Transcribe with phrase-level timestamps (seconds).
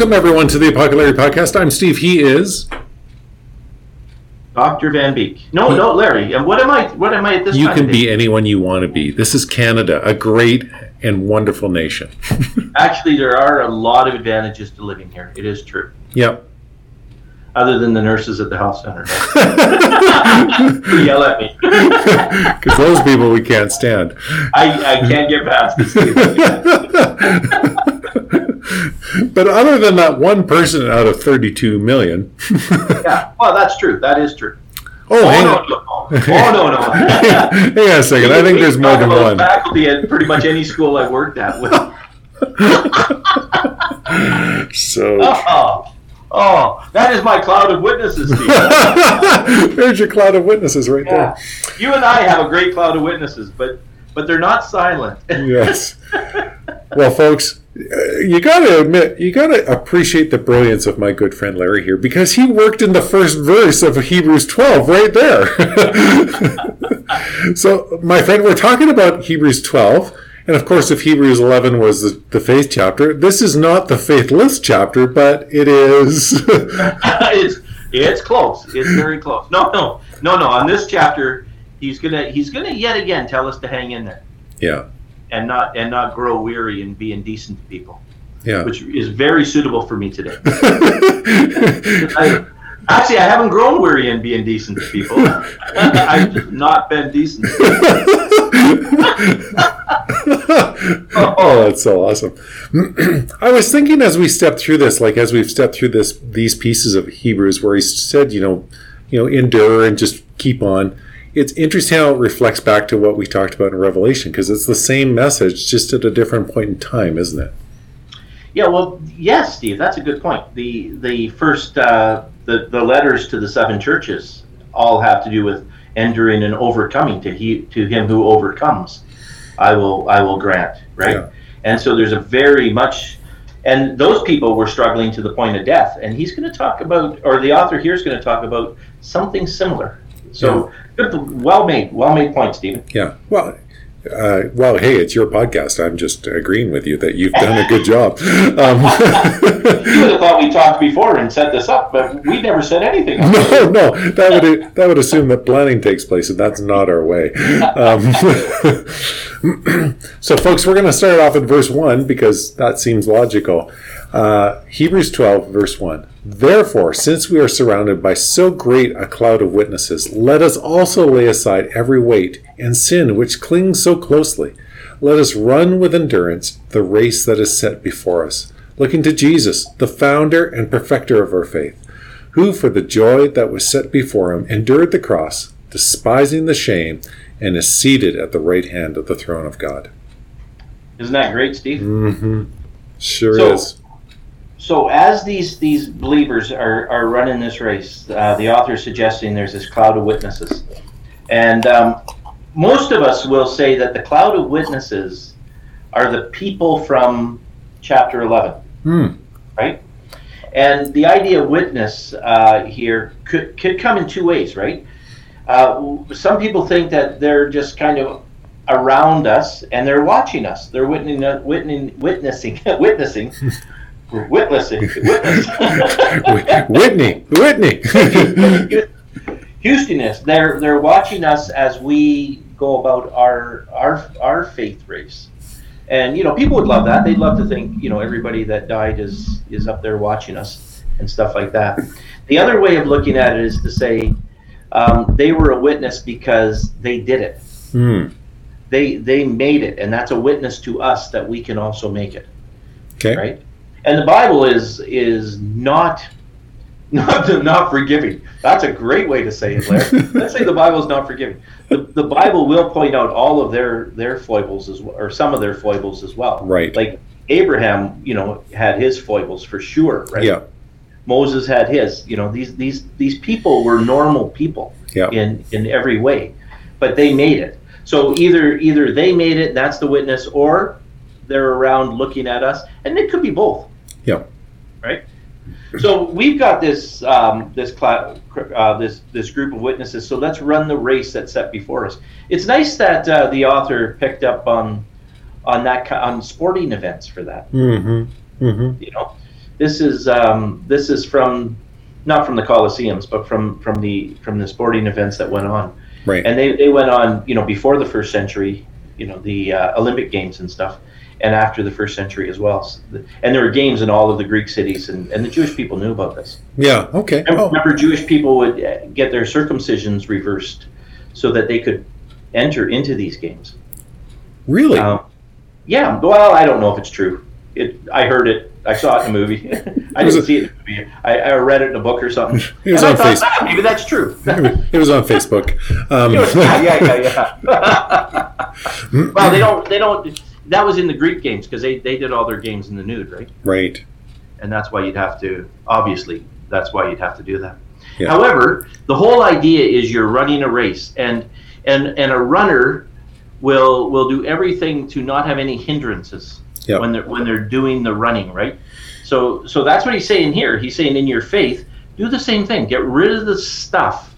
[0.00, 1.60] Welcome, everyone, to the Apocalypse Podcast.
[1.60, 1.98] I'm Steve.
[1.98, 2.70] He is.
[4.54, 4.88] Dr.
[4.88, 5.52] Van Beek.
[5.52, 6.32] No, no, Larry.
[6.32, 6.88] And what am I?
[6.94, 9.10] What am I at this You can be anyone you want to be.
[9.10, 10.64] This is Canada, a great
[11.02, 12.10] and wonderful nation.
[12.78, 15.34] Actually, there are a lot of advantages to living here.
[15.36, 15.92] It is true.
[16.14, 16.48] Yep.
[17.54, 19.04] Other than the nurses at the health center.
[21.04, 21.58] Yell at me.
[22.58, 24.16] Because those people we can't stand.
[24.54, 25.94] I, I can't get past this.
[29.32, 32.34] but other than that one person out of 32 million.
[32.70, 33.32] yeah.
[33.38, 33.98] Well, that's true.
[34.00, 34.56] That is true.
[35.12, 35.84] Oh, Oh, no, no.
[36.12, 36.80] Oh, no, no.
[36.92, 38.32] hang on a second.
[38.32, 39.38] I think there's more than one.
[39.38, 41.60] Faculty at pretty much any school I worked at.
[41.60, 41.72] With,
[44.72, 45.94] So oh,
[46.30, 49.76] oh, that is my cloud of witnesses, Steve.
[49.76, 51.36] there's your cloud of witnesses right Yeah.
[51.78, 53.80] You and I have a great cloud of witnesses, but
[54.14, 55.18] but they're not silent.
[55.28, 55.96] Yes.
[56.96, 61.36] Well, folks, you got to admit, you got to appreciate the brilliance of my good
[61.36, 65.46] friend Larry here because he worked in the first verse of Hebrews 12 right there.
[67.54, 70.12] so, my friend, we're talking about Hebrews 12.
[70.48, 73.98] And of course, if Hebrews 11 was the, the faith chapter, this is not the
[73.98, 76.42] faithless chapter, but it is.
[76.48, 77.60] it's
[77.92, 78.72] it's close.
[78.74, 79.48] It's very close.
[79.50, 80.48] No, no, no, no.
[80.48, 81.46] On this chapter,
[81.80, 84.22] he's gonna he's gonna yet again tell us to hang in there
[84.60, 84.84] yeah.
[85.30, 88.00] and not and not grow weary and be indecent to people,
[88.44, 88.62] Yeah.
[88.62, 90.36] which is very suitable for me today.
[90.44, 92.44] I,
[92.88, 95.16] actually, I haven't grown weary and being decent to people.
[95.76, 97.46] I've just not been decent.
[101.16, 102.34] oh, that's so awesome.
[103.40, 106.54] I was thinking as we stepped through this, like as we've stepped through this these
[106.54, 108.68] pieces of Hebrews where he said, you know,
[109.08, 110.98] you know, endure and just keep on.
[111.34, 114.66] It's interesting how it reflects back to what we talked about in Revelation because it's
[114.66, 117.52] the same message, just at a different point in time, isn't it?
[118.52, 120.42] Yeah, well, yes, Steve, that's a good point.
[120.54, 124.42] The the first uh, the the letters to the seven churches
[124.74, 127.20] all have to do with enduring and overcoming.
[127.20, 129.04] To he to him who overcomes,
[129.56, 130.78] I will I will grant.
[130.96, 131.30] Right, Yeah.
[131.62, 133.18] and so there's a very much,
[133.64, 135.96] and those people were struggling to the point of death.
[136.02, 138.76] And he's going to talk about, or the author here is going to talk about
[139.00, 140.00] something similar.
[140.32, 142.84] So, good, well made, well made point, Stephen.
[142.92, 143.14] Yeah.
[143.28, 143.58] Well.
[144.10, 145.78] Uh, well, hey, it's your podcast.
[145.84, 148.18] I'm just agreeing with you that you've done a good job.
[148.60, 152.62] Um, You would have thought we talked before and set this up, but we never
[152.62, 153.20] said anything.
[153.30, 157.04] No, no, that would that would assume that planning takes place, and that's not our
[157.04, 157.30] way.
[157.34, 158.00] Um,
[160.20, 163.70] so, folks, we're going to start off at verse one because that seems logical.
[164.14, 166.06] Uh, Hebrews twelve, verse one.
[166.24, 171.06] Therefore, since we are surrounded by so great a cloud of witnesses, let us also
[171.06, 174.54] lay aside every weight and sin which clings so closely.
[175.00, 179.66] Let us run with endurance the race that is set before us, looking to Jesus,
[179.78, 181.76] the founder and perfecter of our faith
[182.32, 187.00] who for the joy that was set before him endured the cross, despising the shame,
[187.40, 189.90] and is seated at the right hand of the throne of God.
[190.98, 191.80] Isn't that great, Steve?
[191.80, 192.44] Mm-hmm.
[192.98, 193.76] Sure So- is.
[194.60, 199.32] So as these these believers are, are running this race, uh, the author is suggesting
[199.34, 200.64] there's this cloud of witnesses,
[201.30, 202.02] and um,
[202.54, 205.32] most of us will say that the cloud of witnesses
[205.94, 207.40] are the people from
[207.80, 209.06] chapter 11, Hmm.
[209.56, 209.80] right?
[210.52, 214.86] And the idea of witness uh, here could could come in two ways, right?
[215.48, 218.22] Uh, some people think that they're just kind of
[218.68, 220.68] around us and they're watching us.
[220.68, 223.32] They're witnessing, witnessing, witnessing,
[224.12, 225.46] witnessing, witness.
[226.68, 227.80] Whitney, Whitney.
[229.64, 235.28] Houstonist, they're they're watching us as we go about our our our faith race,
[235.88, 237.04] and you know people would love that.
[237.04, 240.82] They'd love to think you know everybody that died is is up there watching us
[240.98, 241.78] and stuff like that.
[242.28, 244.14] The other way of looking at it is to say
[244.72, 247.40] um, they were a witness because they did it.
[247.72, 248.08] Hmm.
[248.70, 252.14] They they made it, and that's a witness to us that we can also make
[252.14, 252.26] it.
[252.94, 253.16] Okay.
[253.16, 253.42] right?
[253.84, 256.06] And the Bible is is not
[256.92, 258.20] not not forgiving.
[258.42, 260.02] That's a great way to say it, Larry.
[260.14, 261.40] Let's say the Bible is not forgiving.
[261.68, 265.32] The, the Bible will point out all of their their foibles as well, or some
[265.34, 266.44] of their foibles as well.
[266.44, 266.74] Right.
[266.74, 270.24] Like Abraham, you know, had his foibles for sure, right?
[270.24, 270.40] Yeah.
[271.06, 272.06] Moses had his.
[272.08, 275.10] You know, these these these people were normal people Yeah.
[275.10, 276.34] in in every way,
[276.80, 277.58] but they made it.
[277.84, 280.76] So either either they made it, that's the witness, or
[281.28, 283.68] they're around looking at us, and it could be both.
[284.04, 284.24] Yeah.
[284.82, 285.04] Right.
[285.78, 288.20] So we've got this um, this cla-
[288.54, 290.06] uh, this this group of witnesses.
[290.06, 291.98] So let's run the race that's set before us.
[292.28, 294.84] It's nice that uh, the author picked up on
[295.44, 297.50] on that on sporting events for that.
[297.52, 298.44] Mm-hmm.
[298.44, 298.82] Mm-hmm.
[298.82, 299.16] You know,
[299.58, 301.56] this is um, this is from
[302.04, 305.76] not from the Colosseums, but from from the from the sporting events that went on.
[306.06, 306.24] Right.
[306.24, 308.66] And they, they went on, you know, before the first century,
[308.96, 310.78] you know, the uh, Olympic Games and stuff,
[311.22, 312.70] and after the first century as well.
[313.22, 315.76] And there were games in all of the Greek cities, and, and the Jewish people
[315.76, 316.38] knew about this.
[316.56, 316.88] yeah.
[316.94, 317.18] Okay.
[317.22, 320.66] Remember, Oh, remember Jewish people would uh, get their circumcisions reversed
[321.12, 321.84] so that they could
[322.34, 323.54] enter into these games.
[324.46, 324.78] really?
[324.78, 325.00] Um,
[325.66, 327.24] yeah, well, I don't know if it's true.
[327.54, 328.50] It, I heard it.
[328.64, 329.50] I saw it in a movie.
[329.96, 330.92] I didn't it- see it in a movie.
[331.04, 332.40] I, I read it in a book or something.
[332.64, 333.22] It was and I on thought, Facebook.
[333.40, 334.16] "Ah, maybe that's true.
[334.72, 335.50] it was on Facebook.
[335.90, 339.12] Um, yeah, yeah, yeah, yeah.
[339.14, 339.68] well, they don't.
[339.68, 340.20] They don't.
[340.46, 342.82] That was in the Greek games because they, they did all their games in the
[342.82, 343.28] nude, right?
[343.44, 343.84] right.
[344.40, 345.48] And that's why you'd have to.
[345.66, 347.56] Obviously, that's why you'd have to do that.
[347.98, 348.08] Yeah.
[348.08, 351.28] However, the whole idea is you're running a race, and
[351.66, 352.88] and and a runner
[353.40, 356.78] will will do everything to not have any hindrances Yeah.
[356.78, 358.58] when they're when they're doing the running, right?
[359.04, 360.58] So so that's what he's saying here.
[360.58, 361.66] He's saying in your faith,
[361.96, 362.66] do the same thing.
[362.66, 364.14] Get rid of the stuff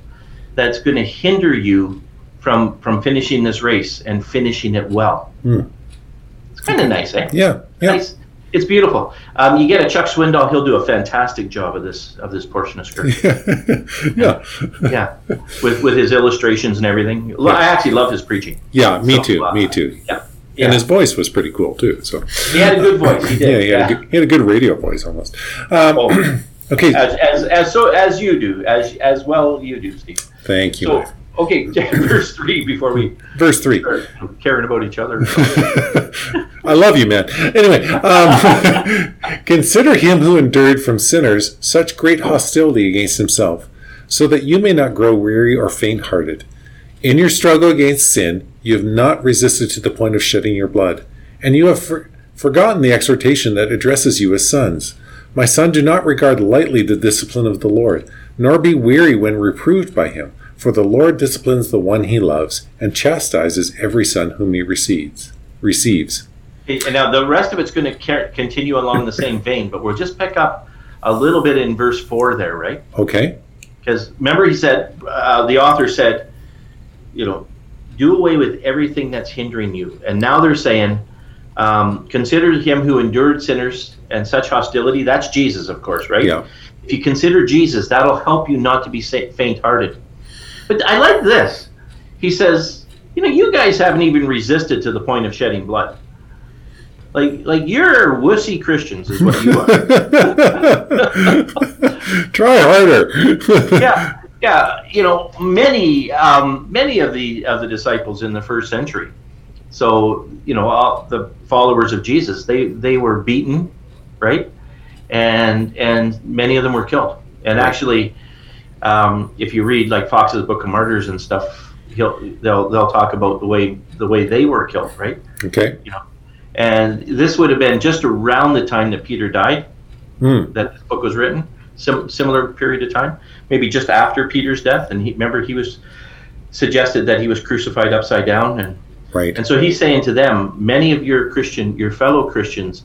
[0.55, 2.03] that's going to hinder you
[2.41, 5.33] from from finishing this race and finishing it well.
[5.43, 5.63] Hmm.
[6.65, 7.29] Kind of nice, eh?
[7.33, 7.61] Yeah.
[7.81, 7.93] Yeah.
[7.97, 8.17] Nice.
[8.53, 9.15] It's beautiful.
[9.37, 12.45] Um, you get a Chuck Swindoll; he'll do a fantastic job of this of this
[12.45, 13.87] portion of scripture.
[14.17, 14.43] yeah.
[14.91, 15.17] yeah,
[15.63, 17.35] with with his illustrations and everything.
[17.39, 18.61] Lo- I actually love his preaching.
[18.73, 19.01] Yeah.
[19.01, 19.45] Me So, too.
[19.47, 19.99] uh, Me too.
[20.07, 20.21] Yeah,
[20.59, 22.03] And his voice was pretty cool too.
[22.05, 22.21] So
[22.53, 23.27] he had a good voice.
[23.27, 23.63] He yeah, did.
[23.65, 25.35] he had, A, good, he had a good radio voice almost.
[25.71, 26.11] Um, Oh,
[26.73, 26.93] okay.
[26.95, 30.19] as, as as so as you do, as as well you do, Steve.
[30.45, 30.89] Thank you.
[30.89, 31.05] So
[31.39, 33.85] okay, verse three before we Verse three.
[34.41, 35.23] caring about each other.
[36.65, 37.29] I love you, man.
[37.57, 39.15] Anyway, um,
[39.47, 43.69] consider him who endured from sinners such great hostility against himself,
[44.07, 46.45] so that you may not grow weary or faint hearted.
[47.03, 50.69] In your struggle against sin, you have not resisted to the point of shedding your
[50.69, 51.05] blood,
[51.43, 54.95] and you have for- forgotten the exhortation that addresses you as sons.
[55.35, 58.09] My son, do not regard lightly the discipline of the Lord,
[58.39, 60.33] nor be weary when reproved by him.
[60.63, 65.33] For the Lord disciplines the one he loves, and chastises every son whom he receives.
[65.61, 66.29] Receives.
[66.69, 69.97] and now the rest of it's going to continue along the same vein, but we'll
[69.97, 70.69] just pick up
[71.03, 72.81] a little bit in verse four there, right?
[72.97, 73.41] Okay.
[73.81, 76.33] Because remember, he said, uh, the author said,
[77.13, 77.49] you know,
[77.97, 80.01] do away with everything that's hindering you.
[80.07, 80.97] And now they're saying,
[81.57, 85.03] um, consider him who endured sinners and such hostility.
[85.03, 86.25] That's Jesus, of course, right?
[86.25, 86.47] Yeah.
[86.85, 90.01] If you consider Jesus, that'll help you not to be faint hearted.
[90.69, 91.69] But I like this.
[92.19, 95.99] He says, you know, you guys haven't even resisted to the point of shedding blood.
[97.13, 99.67] Like, like you're wussy Christians, is what you are.
[102.33, 103.11] Try harder.
[103.79, 104.83] yeah, yeah.
[104.89, 109.11] You know, many um, many of the of the disciples in the first century.
[109.69, 113.71] So you know, all the followers of Jesus, they they were beaten,
[114.19, 114.51] right?
[115.11, 117.19] And and many of them were killed.
[117.45, 117.67] And Right.
[117.67, 118.15] actually,
[118.83, 123.13] um, if you read like Foxe's Book of Martyrs and stuff, he'll they'll they'll talk
[123.13, 125.19] about the way the way they were killed, right?
[125.45, 125.79] Okay.
[125.85, 126.03] You know,
[126.55, 129.67] And this would have been just around the time that Peter died
[130.21, 130.53] Hmm.
[130.53, 131.43] that this book was written,
[131.77, 133.17] sim- similar period of time,
[133.51, 134.91] maybe just after Peter's death.
[134.91, 135.79] And he remember he was
[136.51, 138.77] suggested that he was crucified upside down, and
[139.13, 139.37] Right.
[139.37, 142.85] and so he's saying to them, many of your Christian, your fellow Christians,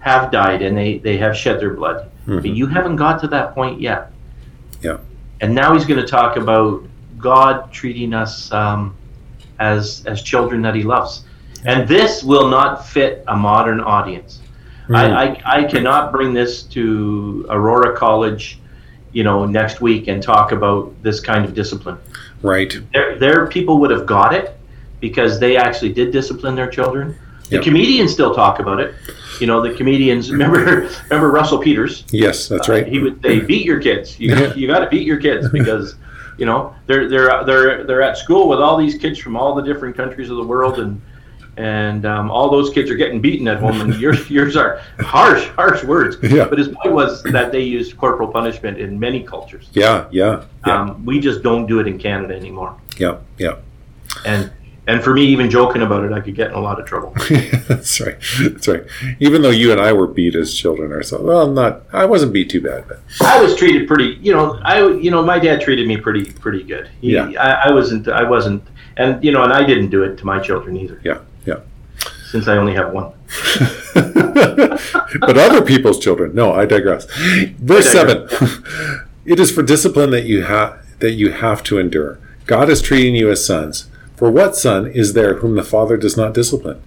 [0.00, 2.56] have died and they they have shed their blood, but Mhm.
[2.56, 4.10] you haven't got to that point yet.
[4.82, 4.96] Yeah.
[5.42, 6.84] And now he's going to talk about
[7.18, 8.96] God treating us um,
[9.58, 11.24] as as children that He loves,
[11.64, 14.40] and this will not fit a modern audience.
[14.90, 18.58] I, I, I cannot bring this to Aurora College,
[19.12, 21.98] you know, next week and talk about this kind of discipline.
[22.42, 22.74] Right.
[22.92, 24.56] Their, their people would have got it
[25.00, 27.16] because they actually did discipline their children.
[27.52, 27.64] The Yep.
[27.64, 28.94] comedians still talk about it.
[29.38, 32.04] You know, the comedians remember remember Russell Peters.
[32.10, 32.86] Yes, that's Uh, right.
[32.86, 34.18] he would say, "Beat your kids.
[34.18, 34.54] You Yeah.
[34.54, 35.94] you got to beat your kids because."
[36.38, 39.60] You know they're they're they're they're at school with all these kids from all the
[39.62, 40.98] different countries of the world, and
[41.58, 45.46] and um, all those kids are getting beaten at home, and yours yours are harsh
[45.48, 46.16] harsh words.
[46.22, 46.46] Yeah.
[46.48, 49.68] But his point was that they used corporal punishment in many cultures.
[49.74, 50.06] Yeah.
[50.10, 50.44] Yeah.
[50.66, 50.80] Yeah.
[50.80, 52.74] Um, we just don't do it in Canada anymore.
[52.96, 53.16] yeah.
[53.38, 53.56] Yeah.
[54.24, 54.50] And
[54.86, 57.14] and for me, even joking about it, I could get in a lot of trouble.
[57.68, 58.16] that's right.
[58.42, 58.84] That's right.
[59.20, 61.24] Even though you and I were beat as children ourselves.
[61.24, 61.82] Well, not.
[61.92, 65.22] I wasn't beat too bad, but I was treated pretty, you know, I you know
[65.22, 66.90] my dad treated me pretty pretty good.
[67.00, 67.30] He, Yeah.
[67.38, 68.64] I, I wasn't I wasn't,
[68.96, 71.00] and you know, and I didn't do it to my children either.
[71.04, 71.18] yeah.
[71.46, 71.60] Yeah.
[72.30, 73.12] Since I only have one.
[73.94, 76.34] but other people's children.
[76.34, 77.06] No, I digress.
[77.58, 78.28] Verse I seven.
[79.24, 82.18] it is for discipline that you have that you have to endure.
[82.46, 83.88] God is treating you as sons.
[84.22, 86.80] For what son is there whom the father does not discipline?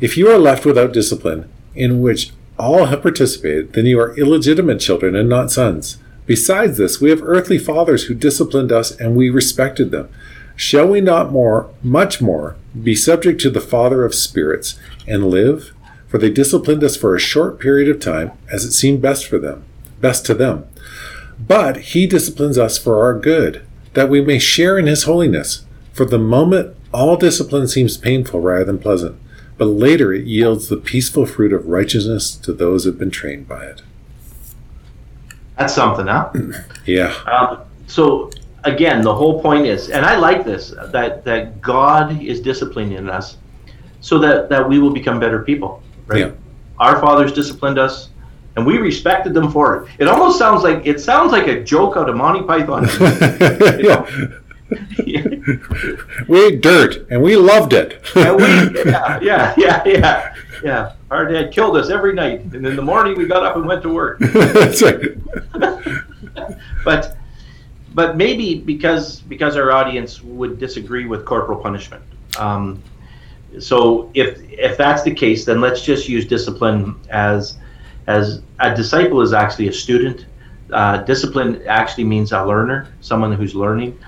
[0.00, 4.80] If you are left without discipline, in which all have participated, then you are illegitimate
[4.80, 5.98] children and not sons.
[6.26, 10.08] Besides this, we have earthly fathers who disciplined us and we respected them.
[10.56, 15.72] Shall we not more, much more, be subject to the Father of spirits and live?
[16.08, 19.38] For they disciplined us for a short period of time, as it seemed best for
[19.38, 19.62] them,
[20.00, 20.66] best to them.
[21.38, 25.62] But he disciplines us for our good, that we may share in his holiness.
[25.96, 29.18] For the moment, all discipline seems painful rather than pleasant,
[29.56, 33.48] but later it yields the peaceful fruit of righteousness to those who have been trained
[33.48, 33.80] by it.
[35.56, 36.32] That's something, huh?
[36.84, 37.14] Yeah.
[37.24, 38.30] Um, so
[38.64, 43.38] again, the whole point is, and I like this that that God is disciplining us
[44.02, 45.82] so that that we will become better people.
[46.06, 46.20] Right.
[46.20, 46.32] Yeah.
[46.78, 48.10] Our fathers disciplined us,
[48.56, 49.90] and we respected them for it.
[49.98, 52.86] It almost sounds like it sounds like a joke out of Monty Python.
[53.80, 54.28] yeah.
[56.28, 58.00] we ate dirt and we loved it.
[58.14, 58.44] yeah, we,
[58.90, 60.92] yeah, yeah, yeah, yeah, yeah.
[61.10, 63.82] Our dad killed us every night, and in the morning we got up and went
[63.82, 64.18] to work.
[64.20, 65.00] That's right.
[66.84, 67.16] but
[67.94, 72.02] but maybe because because our audience would disagree with corporal punishment.
[72.38, 72.82] Um,
[73.58, 77.56] so if if that's the case, then let's just use discipline as
[78.06, 80.26] as a disciple is actually a student.
[80.72, 83.98] Uh, discipline actually means a learner, someone who's learning,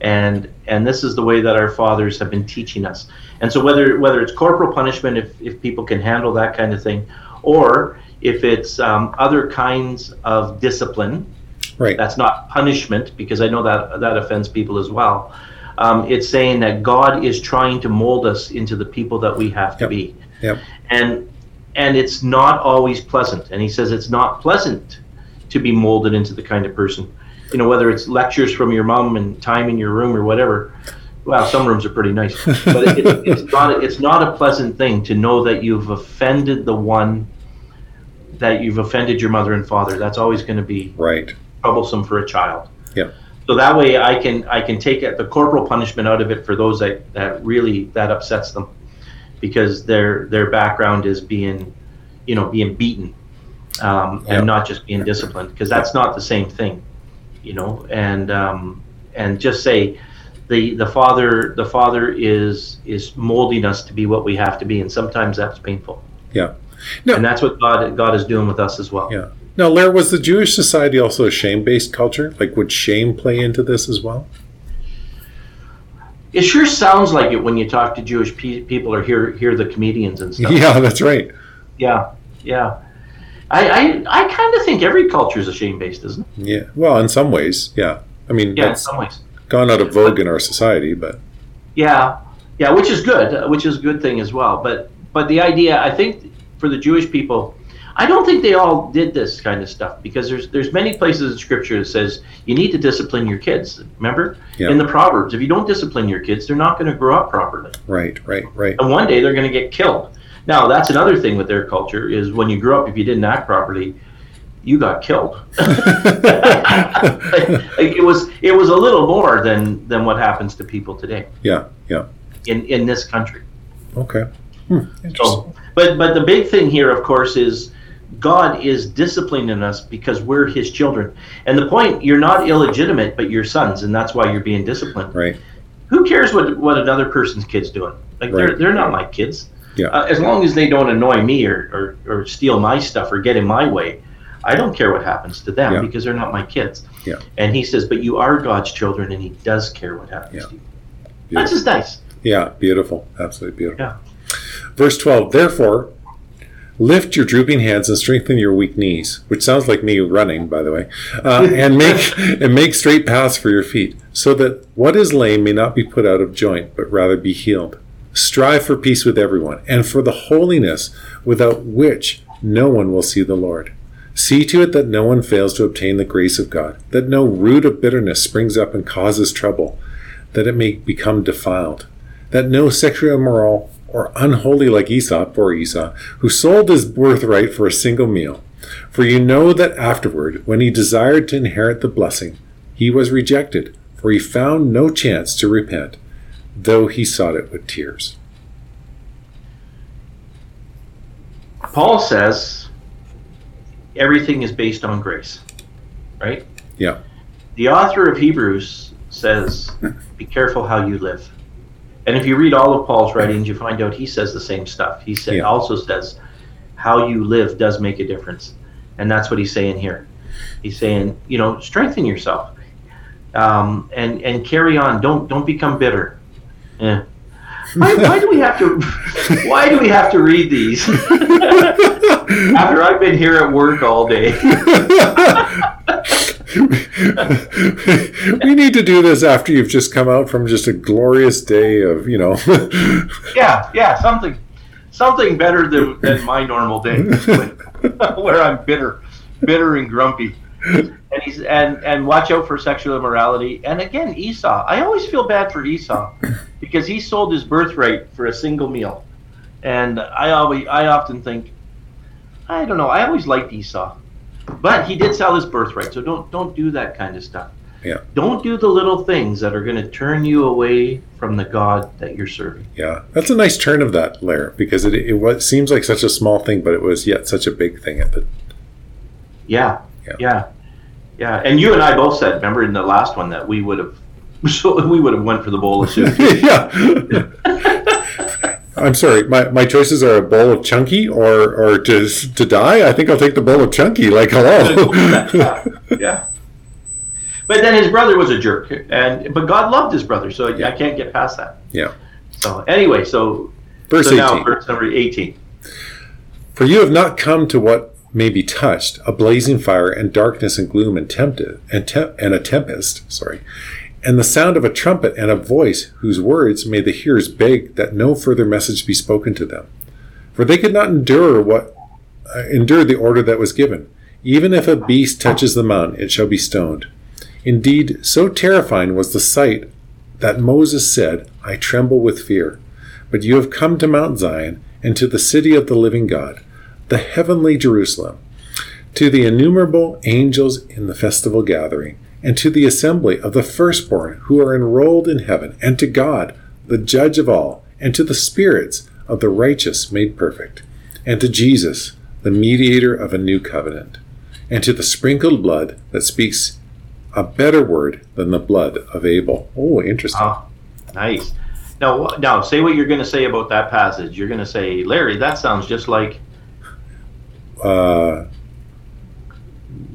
[0.00, 3.06] and and this is the way that our fathers have been teaching us.
[3.40, 6.82] And so whether whether it's corporal punishment, if if people can handle that kind of
[6.82, 7.06] thing,
[7.42, 11.26] or if it's um, other kinds of discipline,
[11.78, 11.96] Right.
[11.98, 15.34] that's not punishment because I know that that offends people as well.
[15.78, 19.50] Um, it's saying that God is trying to mold us into the people that we
[19.50, 19.90] have to Yep.
[19.90, 20.58] be, Yep.
[20.90, 21.28] and
[21.74, 23.50] and it's not always pleasant.
[23.50, 25.00] And he says it's not pleasant
[25.50, 27.12] to be molded into the kind of person,
[27.52, 30.72] you know, whether it's lectures from your mom and time in your room or whatever.
[31.24, 34.76] Well, some rooms are pretty nice, but it, it, it's not it's not a pleasant
[34.78, 37.26] thing to know that you've offended the one
[38.34, 39.98] that you've offended your mother and father.
[39.98, 41.32] That's always going to be Right.
[41.62, 42.68] troublesome for a child.
[42.94, 43.10] Yeah.
[43.48, 46.54] So that way I can I can take the corporal punishment out of it for
[46.56, 48.68] those that, that really that upsets them
[49.40, 51.74] because their their background is being
[52.26, 53.14] you know being beaten
[53.82, 54.38] um, Yeah.
[54.38, 56.82] and not just being disciplined because that's not the same thing
[57.46, 58.82] you know and um,
[59.14, 59.98] and just say
[60.48, 64.64] the the father the father is is molding us to be what we have to
[64.64, 66.54] be and sometimes that's painful Yeah.
[67.04, 67.14] No.
[67.14, 69.28] and that's what God God is doing with us as well Yeah.
[69.58, 72.34] Now, Lair, was the Jewish society also a shame-based culture?
[72.38, 74.26] Like, would shame play into this as well?
[76.34, 79.56] It sure sounds like it when you talk to Jewish pe- people or hear hear
[79.56, 80.52] the comedians and stuff.
[80.62, 81.30] Yeah, that's right.
[81.78, 82.10] Yeah,
[82.44, 82.82] yeah.
[83.50, 86.46] I I, I kind of think every culture is a shame based, isn't it?
[86.46, 86.62] Yeah.
[86.74, 88.00] Well, in some ways, yeah.
[88.28, 89.20] I mean, Yeah, in some ways.
[89.48, 91.18] gone out of vogue in our society, but
[91.74, 92.18] Yeah,
[92.58, 94.62] yeah, which is good, which is a good thing as well.
[94.62, 97.54] But but the idea, I think, for the Jewish people,
[97.98, 101.32] I don't think they all did this kind of stuff because there's there's many places
[101.32, 103.82] in Scripture that says you need to discipline your kids.
[103.98, 104.70] Remember Yeah.
[104.70, 107.30] in the Proverbs, if you don't discipline your kids, they're not going to grow up
[107.30, 107.70] properly.
[107.86, 108.74] right, right, right.
[108.80, 110.10] and one day they're going to get killed.
[110.46, 113.24] Now, that's another thing with their culture is when you grew up, if you didn't
[113.24, 113.94] act properly,
[114.62, 115.40] you got killed.
[117.76, 121.26] Like, it was it was a little more than than what happens to people today
[121.42, 122.06] yeah, yeah.
[122.46, 123.42] in in this country.
[123.96, 124.24] Okay.
[124.68, 124.84] Hmm.
[125.14, 127.72] So, but but the big thing here, of course, is
[128.18, 131.16] God is disciplining us because we're His children.
[131.46, 135.14] And the point, you're not illegitimate, but you're sons, and that's why you're being disciplined.
[135.14, 135.36] Right.
[135.88, 137.94] Who cares what what another person's kid's doing?
[138.20, 139.48] Like they're they're not my kids.
[139.76, 139.88] Yeah.
[139.88, 143.18] Uh, as long as they don't annoy me or, or, or steal my stuff or
[143.20, 144.02] get in my way,
[144.44, 145.80] I don't care what happens to them Yeah.
[145.82, 146.84] because they're not my kids.
[147.04, 147.16] Yeah.
[147.36, 150.48] And he says, but you are God's children, and He does care what happens Yeah.
[150.48, 150.60] to you.
[151.30, 151.98] That's just nice.
[152.22, 153.06] Yeah, beautiful.
[153.18, 153.84] Absolutely beautiful.
[153.84, 153.96] Yeah.
[154.76, 155.90] Verse 12, therefore,
[156.78, 160.62] lift your drooping hands and strengthen your weak knees, which sounds like me running, by
[160.62, 160.88] the way,
[161.24, 165.42] uh, and make and make straight paths for your feet, so that what is lame
[165.44, 167.78] may not be put out of joint, but rather be healed.
[168.16, 170.88] Strive for peace with everyone, and for the holiness
[171.22, 173.74] without which no one will see the Lord.
[174.14, 177.26] See to it that no one fails to obtain the grace of God, that no
[177.26, 179.78] root of bitterness springs up and causes trouble,
[180.32, 181.88] that it may become defiled,
[182.30, 187.66] that no sexually immoral or unholy like Esau, or Esau, who sold his birthright for
[187.66, 188.42] a single meal.
[188.90, 192.38] For you know that afterward, when he desired to inherit the blessing,
[192.74, 195.98] he was rejected, for he found no chance to repent,
[196.56, 198.16] though he sought it with tears.
[201.72, 202.68] Paul says
[203.96, 205.40] everything is based on grace,
[206.18, 206.44] right?
[206.78, 207.00] Yeah.
[207.56, 209.70] The author of Hebrews says,
[210.16, 211.28] be careful how you live.
[212.06, 214.64] And if you read all of Paul's writings, you find out he says the same
[214.66, 215.02] stuff.
[215.02, 215.42] He said, Yeah.
[215.42, 216.20] also says,
[216.76, 218.54] how you live does make a difference,
[218.98, 220.06] and that's what he's saying here.
[220.62, 222.50] He's saying, you know, strengthen yourself,
[223.34, 225.00] um, and and carry on.
[225.00, 226.15] Don't don't become bitter.
[226.78, 227.04] Yeah.
[227.74, 228.80] Why, why do we have to?
[229.48, 234.32] Why do we have to read these after I've been here at work all day?
[238.42, 241.82] we need to do this after you've just come out from just a glorious day
[241.82, 242.36] of, you know.
[243.34, 244.38] yeah, yeah, something,
[244.90, 249.02] something better than, than my normal day, where I'm bitter,
[249.40, 250.34] bitter and grumpy.
[250.66, 253.60] And he's and and watch out for sexual immorality.
[253.64, 254.64] And again, Esau.
[254.66, 256.12] I always feel bad for Esau
[256.60, 259.04] because he sold his birthright for a single meal.
[259.62, 261.52] And I always, I often think,
[262.48, 262.88] I don't know.
[262.88, 263.96] I always liked Esau
[264.46, 267.50] but he did sell his birthright, so don't don't do that kind of stuff.
[267.84, 268.00] Yeah.
[268.14, 271.96] Don't do the little things that are going to turn you away from the God
[272.00, 272.66] that you're serving.
[272.74, 276.02] Yeah, that's a nice turn of that, Lair, because it it was, seems like such
[276.02, 278.26] a small thing, but it was yet such a big thing at the.
[279.46, 280.48] Yeah, yeah, yeah,
[281.18, 281.42] yeah.
[281.44, 283.98] And you and I both said, remember in the last one, that we would have,
[284.48, 286.14] so we would have went for the bowl of soup.
[286.18, 286.70] yeah.
[288.78, 292.86] I'm sorry, my, my choices are a bowl of chunky or, or to, to die.
[292.86, 294.10] I think I'll take the bowl of chunky.
[294.10, 294.92] Like, hello.
[295.98, 296.26] yeah.
[297.46, 300.68] But then his brother was a jerk, and but God loved his brother, so yeah.
[300.68, 301.58] I can't get past that.
[301.70, 301.94] Yeah.
[302.32, 303.52] So anyway, so
[303.88, 304.16] verse so 18.
[304.16, 305.38] now verse number eighteen.
[306.54, 310.58] For you have not come to what may be touched, a blazing fire and darkness
[310.58, 313.12] and gloom and tempted and, te- and a tempest.
[313.12, 313.42] Sorry,
[314.02, 317.74] and the sound of a trumpet and a voice whose words made the hearers beg
[317.74, 319.66] that no further message be spoken to them.
[320.32, 321.76] For they could not endure what
[322.34, 323.90] uh, endure the order that was given.
[324.24, 326.86] Even if a beast touches the mountain, it shall be stoned.
[327.44, 329.68] Indeed, so terrifying was the sight
[330.20, 332.58] that Moses said, I tremble with fear.
[333.10, 336.42] But you have come to Mount Zion and to the city of the living God,
[336.88, 338.18] the heavenly Jerusalem,
[338.94, 344.18] to the innumerable angels in the festival gathering and to the assembly of the firstborn
[344.24, 346.34] who are enrolled in heaven, and to God,
[346.66, 350.62] the judge of all, and to the spirits of the righteous made perfect,
[351.04, 353.98] and to Jesus, the mediator of a new covenant,
[354.50, 356.58] and to the sprinkled blood that speaks
[357.14, 359.48] a better word than the blood of Abel.
[359.56, 360.20] Oh, interesting.
[360.22, 360.46] Oh,
[360.94, 361.32] nice.
[361.80, 364.18] Now, now, say what you're going to say about that passage.
[364.18, 366.18] You're going to say, Larry, that sounds just like.
[367.66, 368.28] Uh,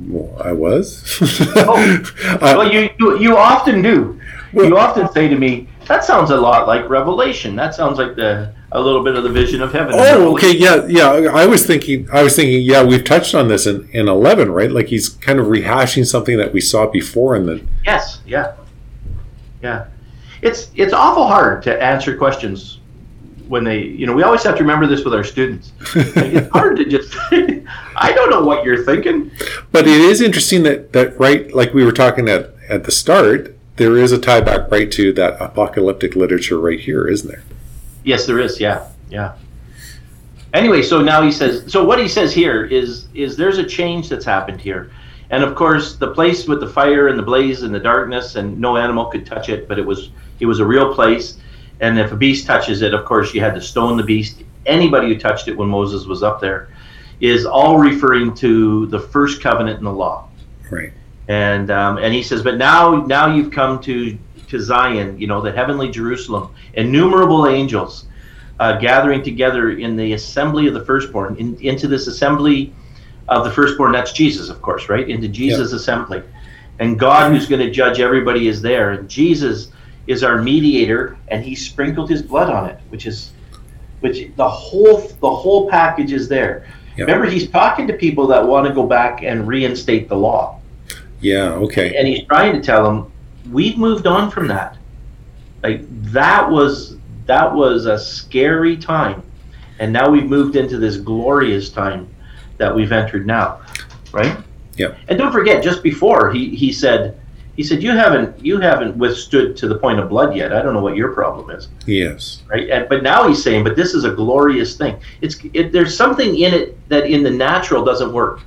[0.07, 1.17] well, I was.
[1.55, 4.19] oh, well, you, you you often do.
[4.51, 7.55] Well, you often say to me, "That sounds a lot like Revelation.
[7.55, 10.85] That sounds like the a little bit of the vision of heaven." Oh, okay, yeah,
[10.87, 11.11] yeah.
[11.33, 14.69] I was thinking, I was thinking, yeah, we've touched on this in in eleven, right?
[14.69, 18.55] Like he's kind of rehashing something that we saw before, and then yes, yeah,
[19.63, 19.85] yeah.
[20.41, 22.80] It's it's awful hard to answer questions
[23.47, 25.71] when they, you know, we always have to remember this with our students.
[25.95, 29.31] Like, it's hard to just, I don't know what you're thinking.
[29.71, 33.55] But it is interesting that, that right, like we were talking at, at the start,
[33.77, 37.43] there is a tie back right to that apocalyptic literature right here, isn't there?
[38.03, 38.59] Yes, there is.
[38.59, 39.33] Yeah, yeah.
[40.53, 41.71] Anyway, so now he says.
[41.71, 44.91] So what he says here is is there's a change that's happened here,
[45.29, 48.59] and of course the place with the fire and the blaze and the darkness and
[48.59, 51.37] no animal could touch it, but it was it was a real place.
[51.81, 54.43] And if a beast touches it, of course, you had to stone the beast.
[54.65, 56.69] Anybody who touched it when Moses was up there
[57.19, 60.29] is all referring to the first covenant in the law.
[60.69, 60.93] Right.
[61.27, 64.17] And um, and he says, but now now you've come to
[64.49, 68.05] to Zion, you know, the heavenly Jerusalem, innumerable angels
[68.59, 72.73] uh, gathering together in the assembly of the firstborn, in, into this assembly
[73.27, 73.91] of the firstborn.
[73.91, 75.09] That's Jesus, of course, right?
[75.09, 75.79] Into Jesus' yep.
[75.79, 76.21] assembly,
[76.79, 78.91] and God, who's going to judge everybody, is there.
[78.91, 79.71] And Jesus
[80.11, 83.31] is our mediator, and he sprinkled his blood on it, which is
[84.01, 86.67] which the whole the whole package is there.
[86.97, 90.59] Remember, he's talking to people that want to go back and reinstate the law.
[91.19, 91.53] Yeah.
[91.53, 91.95] Okay.
[91.95, 93.11] And he's trying to tell them
[93.49, 94.77] we've moved on from that.
[95.63, 96.97] Like that was
[97.27, 99.23] that was a scary time,
[99.79, 102.13] and now we've moved into this glorious time
[102.57, 103.61] that we've entered now,
[104.11, 104.37] right?
[104.75, 104.95] Yeah.
[105.07, 107.20] And don't forget, just before he he said
[107.55, 110.53] he said, "You haven't you haven't withstood to the point of blood yet.
[110.53, 112.43] I don't know what your problem is." Yes.
[112.47, 112.69] Right.
[112.69, 114.99] And, but now he's saying, "But this is a glorious thing.
[115.21, 118.41] It's it, there's something in it that in the natural doesn't work."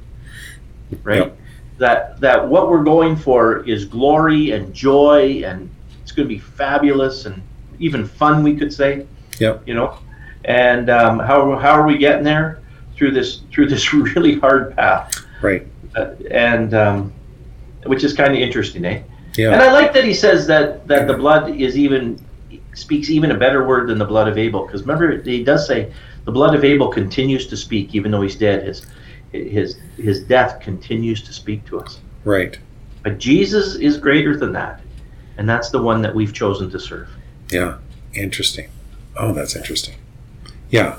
[1.02, 1.18] Right.
[1.18, 1.38] Yep.
[1.78, 5.68] That that what we're going for is glory and joy, and
[6.02, 7.42] it's going to be fabulous and
[7.78, 8.42] even fun.
[8.42, 9.06] We could say.
[9.40, 9.64] Yep.
[9.66, 9.98] You know,
[10.44, 12.60] and um, how how are we getting there
[12.96, 15.24] through this through this really hard path?
[15.42, 15.66] Right.
[15.94, 17.12] Uh, and um,
[17.86, 19.02] which is kind of interesting, eh?
[19.36, 19.52] Yeah.
[19.52, 22.24] And I like that he says that that the blood is even
[22.74, 25.92] speaks even a better word than the blood of Abel, because remember he does say
[26.24, 28.64] The blood of Abel continues to speak, even though he's dead.
[28.64, 28.86] His
[29.32, 32.00] his his death continues to speak to us.
[32.24, 32.58] Right.
[33.02, 34.80] But Jesus is greater than that,
[35.36, 37.08] and that's the one that we've chosen to serve.
[37.50, 37.78] Yeah.
[38.14, 38.70] Interesting.
[39.16, 39.96] Oh, that's interesting.
[40.70, 40.98] Yeah.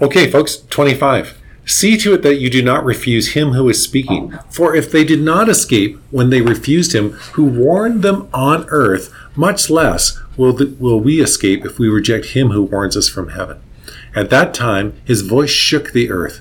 [0.00, 1.38] Okay, folks, 25.
[1.66, 4.38] See to it that you do not refuse him who is speaking.
[4.48, 9.12] For if they did not escape when they refused him who warned them on earth,
[9.34, 13.30] much less will, the, will we escape if we reject him who warns us from
[13.30, 13.60] heaven.
[14.14, 16.40] At that time, his voice shook the earth.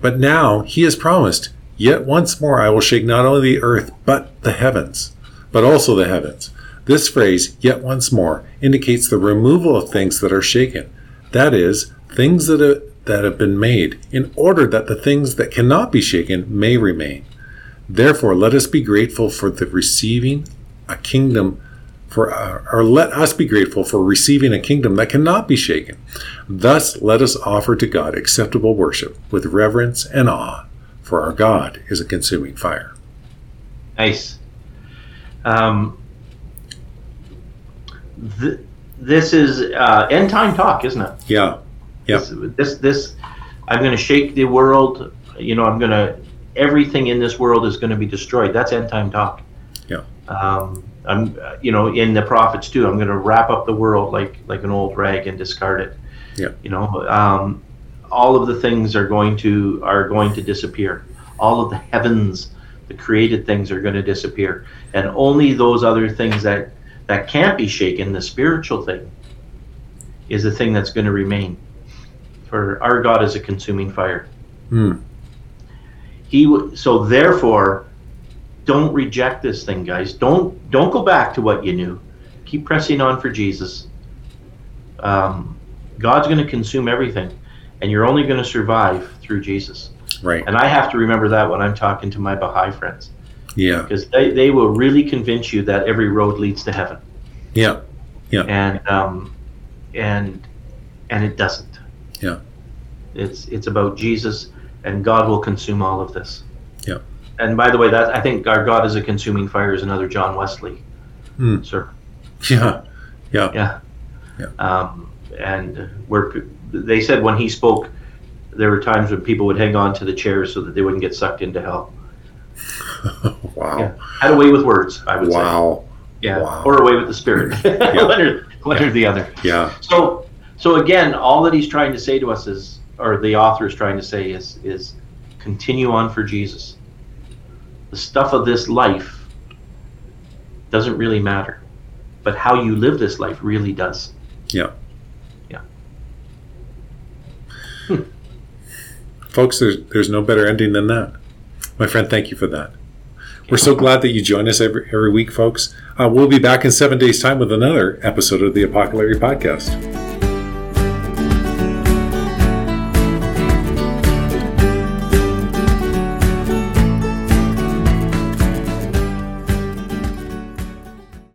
[0.00, 3.92] But now he has promised, Yet once more I will shake not only the earth,
[4.04, 5.14] but the heavens,
[5.52, 6.50] but also the heavens.
[6.86, 10.92] This phrase, yet once more, indicates the removal of things that are shaken.
[11.30, 15.50] That is, things that have, that have been made, in order that the things that
[15.50, 17.24] cannot be shaken may remain.
[17.88, 20.46] Therefore, let us be grateful for the receiving
[20.88, 21.60] a kingdom
[22.08, 25.98] for uh, or let us be grateful for receiving a kingdom that cannot be shaken.
[26.48, 30.66] Thus let us offer to God acceptable worship with reverence and awe,
[31.02, 32.94] for our God is a consuming fire.
[33.98, 34.38] Nice.
[35.44, 35.98] Um,
[38.40, 38.60] th-
[38.98, 41.12] this is uh, end time talk, isn't it?
[41.28, 41.58] Yeah.
[42.08, 42.18] Yeah.
[42.18, 43.16] This, this, this,
[43.68, 45.14] I'm going to shake the world.
[45.38, 46.18] You know, I'm going to.
[46.56, 48.52] Everything in this world is going to be destroyed.
[48.52, 49.42] That's end time talk.
[49.86, 50.02] Yeah.
[50.26, 52.86] Um, I'm, you know, in the prophets too.
[52.88, 55.96] I'm going to wrap up the world like like an old rag and discard it.
[56.36, 56.48] Yeah.
[56.62, 57.62] You know, um,
[58.10, 61.04] all of the things are going to are going to disappear.
[61.38, 62.50] All of the heavens,
[62.88, 66.70] the created things, are going to disappear, and only those other things that
[67.06, 69.10] that can't be shaken, the spiritual thing,
[70.28, 71.56] is the thing that's going to remain.
[72.48, 74.26] For our God is a consuming fire.
[74.70, 74.92] Hmm.
[76.28, 77.86] He w- so therefore
[78.64, 81.98] don't reject this thing guys don't don't go back to what you knew
[82.44, 83.86] keep pressing on for jesus
[84.98, 85.56] um,
[85.98, 87.30] god's going to consume everything
[87.80, 89.88] and you're only going to survive through jesus
[90.22, 90.44] Right.
[90.46, 93.08] and i have to remember that when i'm talking to my baha'i friends
[93.56, 93.80] Yeah.
[93.80, 96.98] because they, they will really convince you that every road leads to heaven
[97.54, 97.80] Yeah.
[98.42, 99.34] and um,
[99.94, 100.46] and
[101.08, 101.77] and it doesn't
[102.20, 102.38] Yeah.
[103.14, 104.48] it's it's about jesus
[104.84, 106.42] and god will consume all of this
[106.86, 106.98] Yeah.
[107.38, 110.08] and by the way, that I think our God is a consuming fire is another
[110.08, 110.82] John Wesley,
[111.36, 111.62] Hmm.
[111.62, 111.88] sir.
[112.50, 112.82] Yeah.
[113.32, 113.50] Yeah.
[113.54, 113.80] Yeah.
[114.40, 114.46] Yeah.
[114.58, 116.32] Um, and where
[116.72, 117.88] they said when he spoke,
[118.52, 121.00] there were times when people would hang on to the chairs so that they wouldn't
[121.02, 121.92] get sucked into hell.
[123.54, 123.78] wow.
[123.78, 123.92] Yeah.
[124.20, 125.38] Had away with words, I would say.
[125.38, 125.84] Wow.
[126.22, 126.38] Yeah.
[126.42, 126.62] Wow.
[126.64, 127.54] Or away with the spirit.
[127.64, 129.32] one, or, one or the other.
[129.44, 129.72] Yeah.
[129.80, 130.26] So,
[130.58, 133.74] so again, all that he's trying to say to us is, or the author is
[133.74, 134.94] trying to say is, is
[135.38, 136.76] continue on for Jesus.
[137.90, 139.24] The stuff of this life
[140.70, 141.62] doesn't really matter,
[142.24, 144.12] but how you live this life really does.
[144.48, 144.72] Yeah.
[145.48, 145.60] Yeah.
[149.28, 151.14] Folks, there's, there's no better ending than that.
[151.78, 152.72] My friend, thank you for that.
[153.48, 155.74] We're so glad that you join us every, every week, folks.
[155.96, 159.97] Uh, we'll be back in seven days' time with another episode of the Apocalypse Podcast.